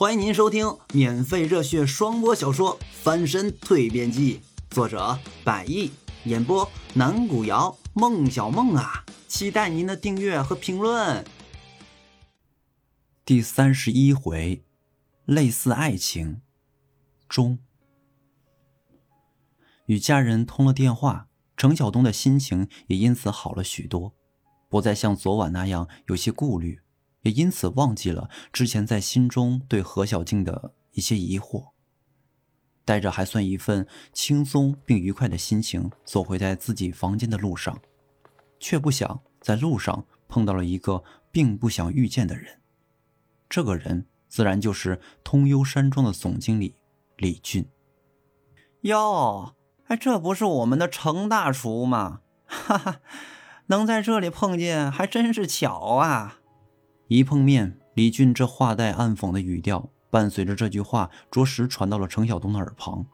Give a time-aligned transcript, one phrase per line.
[0.00, 4.40] 欢迎您收听免费热血双播小说《翻身蜕变记》，
[4.74, 5.90] 作者百亿，
[6.24, 11.22] 演播南古瑶、孟小梦啊，期待您的订阅和评论。
[13.26, 14.64] 第三十一回，
[15.26, 16.40] 类似爱情
[17.28, 17.58] 中，
[19.84, 21.28] 与家人通了电话，
[21.58, 24.14] 程晓东的心情也因此好了许多，
[24.70, 26.80] 不再像昨晚那样有些顾虑。
[27.22, 31.70] 也因此忘记了之前在心中对何小静的一些疑惑，
[32.84, 37.80] 带着还算一份轻松并愉快的心情走回在自己房间的路上，
[38.58, 42.60] 却不想在路上碰到了一个并不想遇见的人。
[43.48, 46.74] 这个人自然就是通幽山庄的总经理
[47.16, 47.68] 李俊。
[48.82, 49.54] 哟，
[49.86, 52.20] 哎，这不是我们的程大厨吗？
[52.46, 53.00] 哈哈，
[53.66, 56.39] 能在这里碰见还真是巧啊！
[57.10, 63.04] 一碰面，李俊这话带暗讽的语调，伴随着这句话，着实传到了程晓东的耳旁。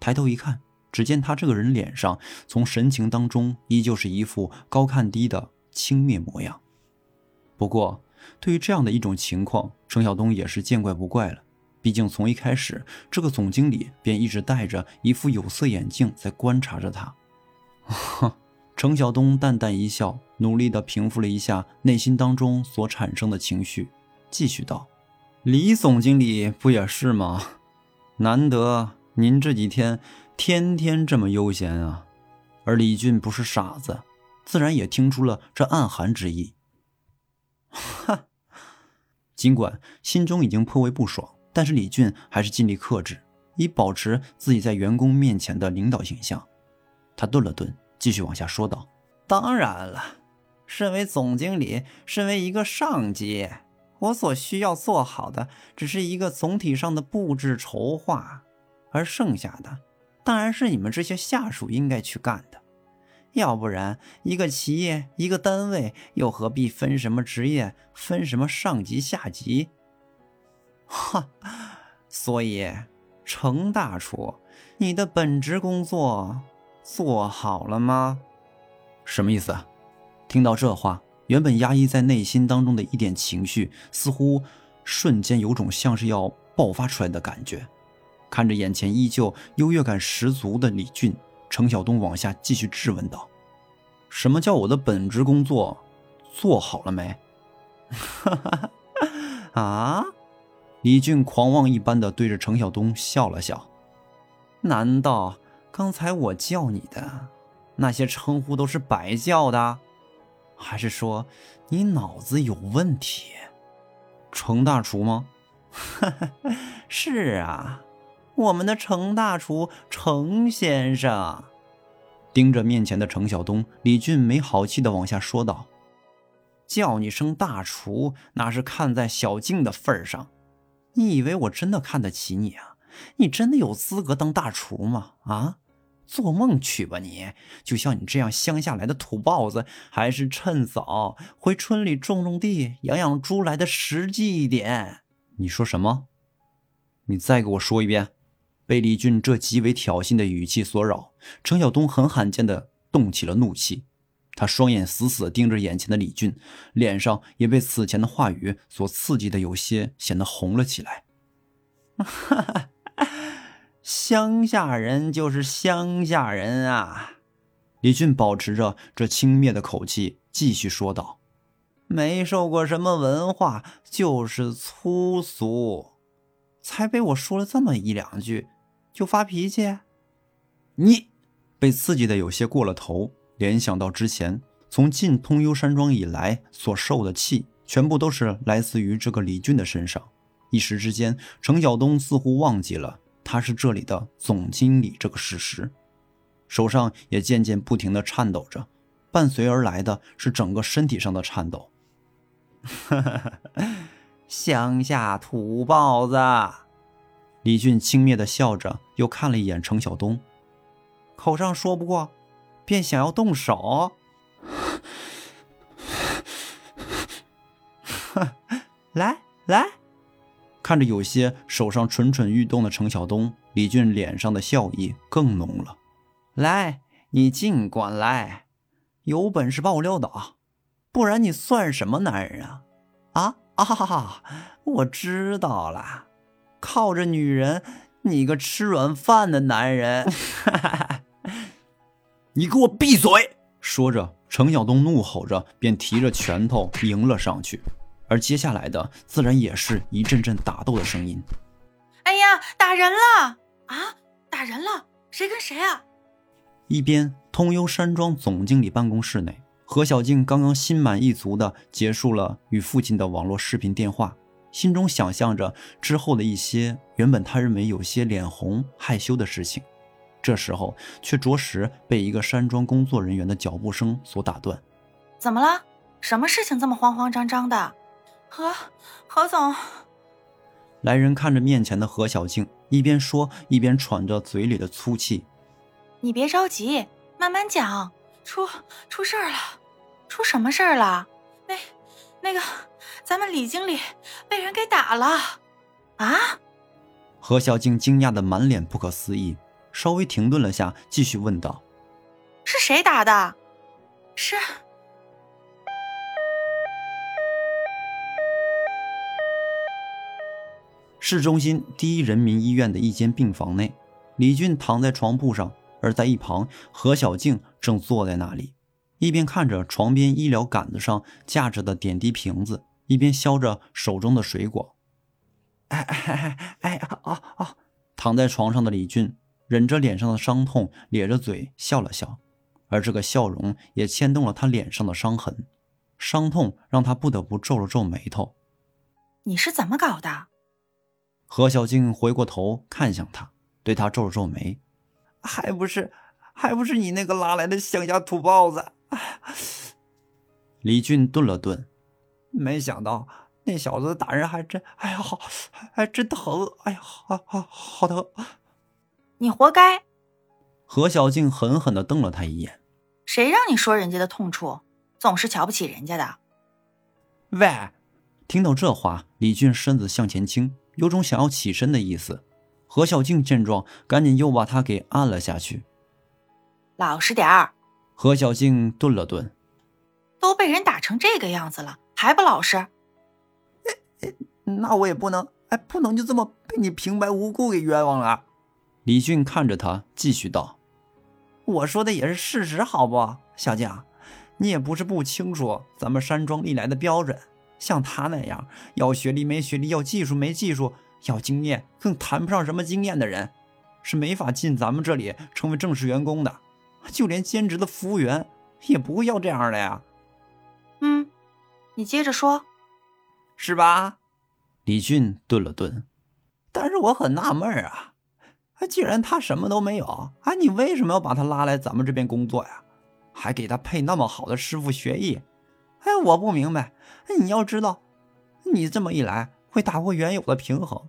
[0.00, 0.58] 抬头一看，
[0.90, 6.60] 只见他这个人脸上，从神情当中，依旧是一副高看低的轻蔑模样。
[7.56, 8.02] 不过，
[8.40, 11.40] 对于这样的一种情况，程晓东也是见怪不怪了。
[11.80, 17.14] 毕竟从一开始，这个总经理便一直戴着一副有色眼镜在观察着他。
[18.76, 23.88] 程晓东淡淡一笑，努力地平复了一下内心当中所产生的情绪，
[24.30, 24.86] 继续道
[25.42, 27.42] ：“李总经理不也是吗？
[28.18, 30.00] 难得您这几天
[30.36, 32.06] 天天这么悠闲啊。”
[32.64, 34.02] 而李俊不是傻子，
[34.44, 36.54] 自然也听出了这暗含之意。
[37.70, 38.24] 哈，
[39.34, 43.22] 尽管心中已经颇为不爽，但是李俊还是尽力克制，
[43.56, 46.44] 以保持自己在员工面前的领导形象。
[47.16, 47.72] 他顿了顿。
[47.98, 48.86] 继续往下说道
[49.26, 50.04] ：“当然了，
[50.66, 53.48] 身为总经理，身为一个上级，
[53.98, 58.42] 我所需要做好的只是一个总体上的布置筹划，
[58.92, 59.78] 而剩下的
[60.24, 62.60] 当然是你们这些下属应该去干的。
[63.32, 69.68] 要不然，一个企业、一个单位又何必分什么职业、分什么上级下级？
[70.86, 71.28] 哈，
[72.08, 72.72] 所以，
[73.24, 74.36] 程大厨，
[74.78, 76.40] 你的本职工作。”
[76.88, 78.20] 做好了吗？
[79.04, 79.50] 什么意思？
[79.50, 79.66] 啊
[80.28, 84.42] 听到这话，原本压抑在内心当中的一点情绪，似乎
[84.84, 87.66] 瞬间有种像是要爆发出来的感觉。
[88.28, 91.14] 看着眼前依旧优越感十足的李俊，
[91.48, 93.28] 程晓东往下继续质问道
[94.10, 95.76] ：“什么叫我的本职工作
[96.34, 97.14] 做好了没？”
[97.88, 98.70] 哈哈
[99.52, 100.04] 哈，啊！
[100.82, 103.68] 李俊狂妄一般的对着程晓东笑了笑，
[104.60, 105.36] 难道？
[105.72, 107.28] 刚才我叫你的
[107.76, 109.78] 那些称呼都是白叫的，
[110.56, 111.26] 还是说
[111.68, 113.32] 你脑子有问题？
[114.32, 115.26] 程大厨吗？
[116.88, 117.82] 是啊，
[118.34, 121.44] 我们的程大厨，程先生。
[122.32, 125.66] 盯着面前的程晓东，李俊没好气的往下说道
[126.66, 130.28] ：“叫你声大厨，那是看在小静的份上。
[130.94, 132.76] 你以为我真的看得起你啊？
[133.16, 135.12] 你真的有资格当大厨吗？
[135.24, 135.58] 啊？”
[136.06, 137.32] 做梦去吧你！
[137.64, 145.00] 就像你这样乡下来的土包子，还是趁早回村里种种地、养养猪来的实际一点。
[145.38, 146.06] 你说什么？
[147.06, 148.08] 你再给我说一遍！
[148.66, 151.12] 被李俊这极为挑衅的语气所扰，
[151.44, 153.84] 程晓东很罕见的动起了怒气。
[154.34, 156.36] 他双眼死死盯着眼前的李俊，
[156.72, 161.04] 脸上也被此前的话语所刺激的有些显得红了起来。
[161.98, 162.70] 哈哈。
[163.86, 167.18] 乡下人就是乡下人啊！
[167.80, 171.20] 李俊保持着这轻蔑的口气，继续说道
[171.86, 175.92] ：“没受过什么文化，就是粗俗，
[176.60, 178.48] 才被我说了这么一两句，
[178.92, 179.78] 就发脾气。”
[180.74, 181.10] 你
[181.60, 190.02] 被刺激的有些过了头，联想到之前从进通幽山庄以来所受的气，全部都是来自于这个李俊的身上。
[190.50, 192.98] 一时之间，程晓东似乎忘记了。
[193.26, 195.72] 他是这里的总经理这个事实，
[196.46, 198.68] 手上也渐渐不停地颤抖着，
[199.10, 201.72] 伴随而来的是整个身体上的颤抖。
[204.28, 206.16] 乡下土包子，
[207.42, 210.20] 李俊轻蔑地笑着，又看了一眼程晓东，
[211.16, 212.12] 口上说不过，
[212.64, 213.90] 便想要动手。
[218.92, 219.75] 来 来。
[220.66, 225.76] 看着有些手上蠢蠢欲动的程晓东，李俊脸上的笑意更浓了。
[226.34, 226.80] 来，
[227.10, 228.46] 你尽管来，
[229.04, 230.34] 有本事把我撂倒，
[230.90, 232.62] 不然你算什么男人啊？
[233.12, 233.64] 啊啊！
[233.64, 234.22] 哈哈！
[234.64, 236.06] 我知道了，
[236.58, 237.62] 靠着女人，
[238.02, 240.12] 你个吃软饭的男人！
[242.34, 243.36] 你给我闭嘴！
[243.60, 247.62] 说着，程晓东怒吼着，便提着拳头迎了上去。
[248.08, 251.22] 而接下来的，自然也是一阵阵打斗的声音。
[252.04, 253.36] 哎呀，打人了！
[253.66, 253.76] 啊，
[254.30, 254.86] 打人了！
[255.10, 255.82] 谁跟谁啊？
[256.68, 264.16] 一边，通幽山庄总经理办公室内，何小静刚刚心满意足地结束了与父亲的网络视频电话，
[264.52, 269.62] 心中想象着之后的一些原本他认为有些脸红害羞的事情。
[270.22, 274.60] 这时候，却着实被一个山庄工作人员的脚步声所打断。
[275.18, 275.62] 怎么了？
[276.00, 277.74] 什么事情这么慌慌张张的？
[278.28, 278.52] 何
[279.06, 279.54] 何总，
[280.82, 285.24] 来人看着面前的何小静，一边说一边喘着嘴里的粗气。
[286.00, 286.86] 你别着急，
[287.18, 287.92] 慢慢讲。
[288.24, 288.48] 出
[288.88, 289.36] 出事儿了，
[290.08, 291.06] 出什么事儿了？
[291.46, 291.54] 那
[292.20, 292.40] 那个，
[293.04, 293.78] 咱们李经理
[294.28, 295.06] 被人给打了。
[295.98, 296.16] 啊？
[297.20, 299.36] 何小静惊讶的满脸不可思议。
[299.72, 301.62] 稍微停顿了下，继续问道
[302.44, 303.34] ：“是谁打的？
[304.14, 304.34] 是？”
[311.08, 313.72] 市中心第一人民医院的一间病房内，
[314.16, 318.54] 李俊躺在床铺上，而在一旁，何小静正坐在那里，
[318.98, 324.74] 一边看着床边医疗杆子上架着的点滴瓶子，一边削着手中的水果。
[325.68, 327.54] 哎哎哎哎啊啊！
[327.94, 329.16] 躺在床上的李俊。
[329.46, 332.18] 忍着脸上的伤痛，咧着嘴笑了笑，
[332.66, 335.46] 而这个笑容也牵动了他脸上的伤痕。
[335.98, 338.34] 伤痛让他不得不皱了皱眉头。
[339.22, 340.26] 你是怎么搞的？
[341.36, 343.30] 何小静回过头看向他，
[343.62, 344.58] 对他皱了皱眉
[345.20, 345.92] ：“还不是，
[346.32, 348.72] 还不是你那个拉来的乡下土包子。”
[350.62, 351.68] 李俊顿了顿，
[352.30, 353.06] 没想到
[353.44, 354.62] 那小子打人还真……
[354.76, 355.20] 哎呀，好，
[355.74, 356.50] 还真疼！
[356.64, 358.06] 哎呀，好好好疼！
[359.18, 359.82] 你活该！
[360.64, 362.62] 何小静狠狠地瞪了他一眼。
[363.04, 364.60] 谁让你说人家的痛处，
[364.98, 366.16] 总是瞧不起人家的？
[367.38, 367.68] 喂！
[368.26, 372.22] 听到这话，李俊身子向前倾，有种想要起身的意思。
[372.66, 375.64] 何小静见状，赶紧又把他给按了下去。
[376.76, 377.52] 老实点儿！
[377.94, 379.32] 何小静顿了顿，
[380.20, 382.66] 都被人打成这个样子了，还不老实？
[384.44, 388.24] 那我也不能，哎，不能就这么被你平白无故给冤枉了。
[388.84, 390.58] 李俊看着他，继续道
[391.46, 393.70] ：“我说的也是事实，好不，小静？
[394.36, 397.18] 你也不是不清楚咱们山庄历来的标准。
[397.58, 400.74] 像他那样要学历没学历，要技术没技术，
[401.06, 403.30] 要经验更谈不上什么经验的人，
[403.82, 406.40] 是没法进咱们这里成为正式员工的。
[406.90, 408.28] 就连兼职的服务员
[408.66, 409.82] 也不会要这样的呀。
[410.80, 411.08] ”“嗯，
[411.74, 412.44] 你接着说，
[413.36, 413.98] 是吧？”
[414.64, 415.84] 李俊顿了顿，
[416.52, 417.94] 但是我很纳闷啊。
[418.56, 419.84] 哎，既然他什么都没有，
[420.20, 422.62] 啊，你为什么要把他拉来咱们这边工作呀？
[423.12, 425.18] 还给他配那么好的师傅学艺？
[425.86, 426.72] 哎，我不明白。
[427.18, 427.80] 你要知道，
[428.52, 430.82] 你这么一来会打破原有的平衡，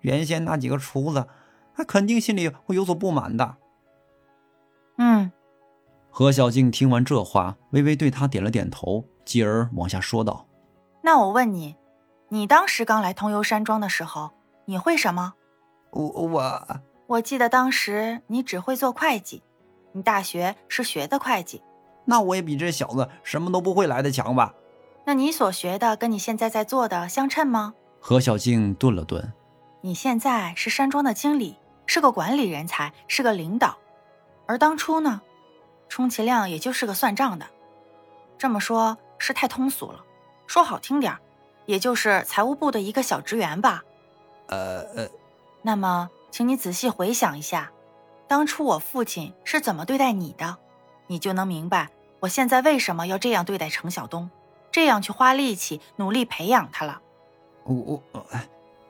[0.00, 1.26] 原先那几个厨子，
[1.74, 3.56] 他肯定心里会有所不满的。
[4.98, 5.32] 嗯。
[6.08, 10.46] 何小静听完这话，微微对他点了点头，继而往下说道
[11.02, 11.76] ：“那我问你，
[12.28, 14.30] 你当时刚来通幽山庄的时候，
[14.64, 15.34] 你会什么？
[15.90, 19.42] 我我。”我记得当时你只会做会计，
[19.92, 21.62] 你大学是学的会计，
[22.06, 24.54] 那我也比这小子什么都不会来的强吧？
[25.04, 27.74] 那你所学的跟你现在在做的相称吗？
[28.00, 29.32] 何小静顿了顿，
[29.82, 33.76] 你现在是山庄的经理，是个管理人才，是个领导，
[34.46, 35.20] 而当初呢，
[35.88, 37.46] 充其量也就是个算账的，
[38.38, 40.02] 这么说，是太通俗了，
[40.46, 41.14] 说好听点
[41.66, 43.84] 也就是财务部的一个小职员吧？
[44.46, 45.08] 呃呃，
[45.62, 46.08] 那么。
[46.28, 47.72] 请你仔细回想一下，
[48.28, 50.58] 当初我父亲是怎么对待你的，
[51.06, 51.88] 你就能明白
[52.26, 54.28] 我现在为什么要这样对待程晓东，
[54.72, 57.00] 这样去花力气努力培养他了。
[57.62, 58.26] 我我，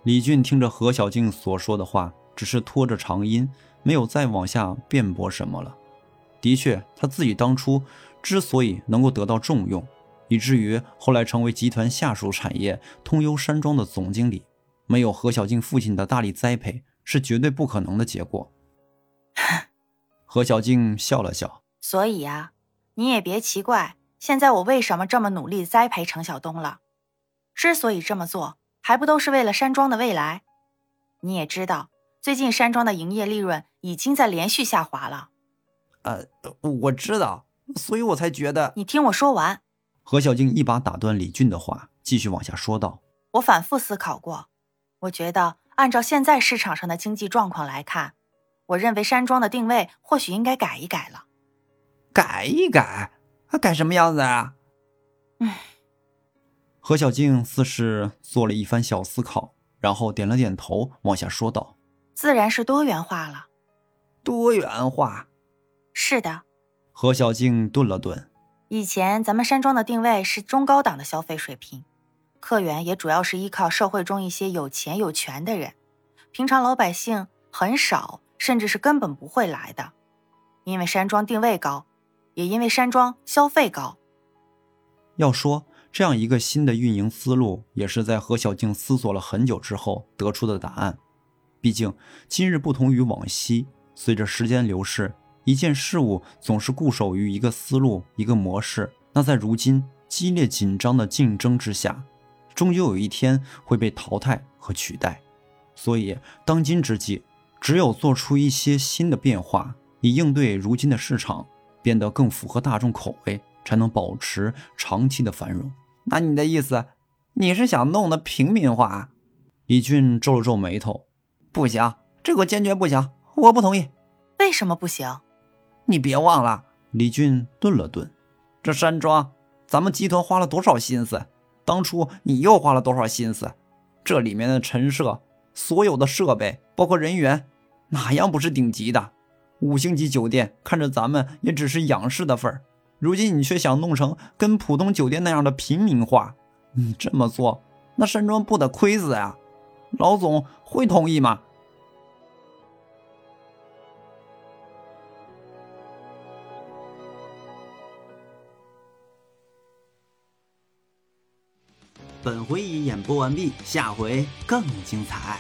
[0.05, 3.51] 李俊听着何小静所说的话，只是拖着长音，
[3.83, 5.77] 没有再往下辩驳什么了。
[6.41, 7.83] 的确，他自己当初
[8.23, 9.87] 之所以能够得到重用，
[10.29, 14.43] 以至于后来成为集团下属产业通幽山庄的总经理，
[14.87, 16.83] 没有何小静父亲的大力栽培。
[17.09, 18.51] 是绝对不可能的结果。
[20.25, 22.51] 何小静笑了笑，所以啊，
[22.97, 26.81] 你也别奇怪，现在我为什么这么努力栽培程晓东了。
[27.55, 30.43] 之所以这么做，还不都是为了山庄的未来？
[31.21, 35.29] 你也知道，最近山庄的营业利润已经在连续下滑了。
[36.03, 36.27] 呃，
[36.61, 38.73] 我知道，所以我才觉得……
[38.77, 39.61] 你听我说完。
[40.03, 43.01] 何小静一把打断李俊的话，继续往下说道
[43.33, 44.49] ：“我反复思考过，
[45.01, 48.15] 我觉得。”按照现在市场上的经济状况来看，
[48.65, 51.25] 我认为山庄的定位或许应该改一改了。
[52.17, 53.11] 改一改？
[53.61, 54.55] 改什么样子啊？
[55.41, 55.61] 唉。
[56.81, 61.77] 何小静似是做了一番小思考，然后点了点头，往下说道
[62.17, 63.49] ：“自然是多元化了。
[64.25, 65.27] 多元化？
[65.93, 66.45] 是的。”
[66.91, 68.31] 何小静顿了顿。
[68.69, 71.85] 以前咱们山庄的定位是中高档的消费水平，
[72.41, 75.75] 客源也主要是依靠社会中一些有钱有权的人，
[76.31, 79.93] 平常老百姓很少，甚至是根本不会来的。
[80.65, 81.85] 因为山庄定位高，
[82.37, 83.97] 也因为山庄消费高。
[85.17, 90.99] 要说这样一个新的运营思路，也是在何小静思索了很久之后得出的答案。
[91.63, 91.93] 毕竟
[92.29, 95.13] 今日不同于往昔，随着时间流逝。
[95.45, 102.05] 一件事物总是固守于一个思路、一个模式，那在如今激烈紧张的竞争之下，
[102.55, 105.23] 终究有一天会被淘汰和取代。
[105.75, 107.23] 所以，当今之际，
[107.61, 111.47] 只有做出一些新的变化，以应对如今的市场，
[111.87, 115.71] 变得更符合大众口味，才能保持长期的繁荣。
[116.07, 116.87] 那你的意思，
[117.35, 119.11] 你是想弄得平民化？
[119.67, 121.07] 李俊皱了皱眉头，
[121.53, 123.91] 不行，这个坚决不行，我不同意。
[124.41, 125.21] 为什么不行？
[125.85, 128.11] 你别忘了，李俊顿了顿，
[128.65, 129.31] 这山庄，
[129.69, 131.25] 咱们集团花了多少心思？
[131.65, 133.53] 当初你又花了多少心思？
[134.03, 135.23] 这里面的陈设，
[135.55, 137.47] 所有的设备，包括人员，
[137.91, 139.13] 哪样不是顶级的？
[139.61, 142.61] 五星级酒店看着咱们也只是仰视的份儿，
[142.99, 146.35] 如今你却想弄成跟普通酒店那样的平民化，
[146.73, 147.63] 你这么做，
[147.97, 149.37] 那山庄不得亏死呀？
[149.99, 151.41] 老总会同意吗？
[162.23, 165.39] 本回已演播完毕，下回更精彩。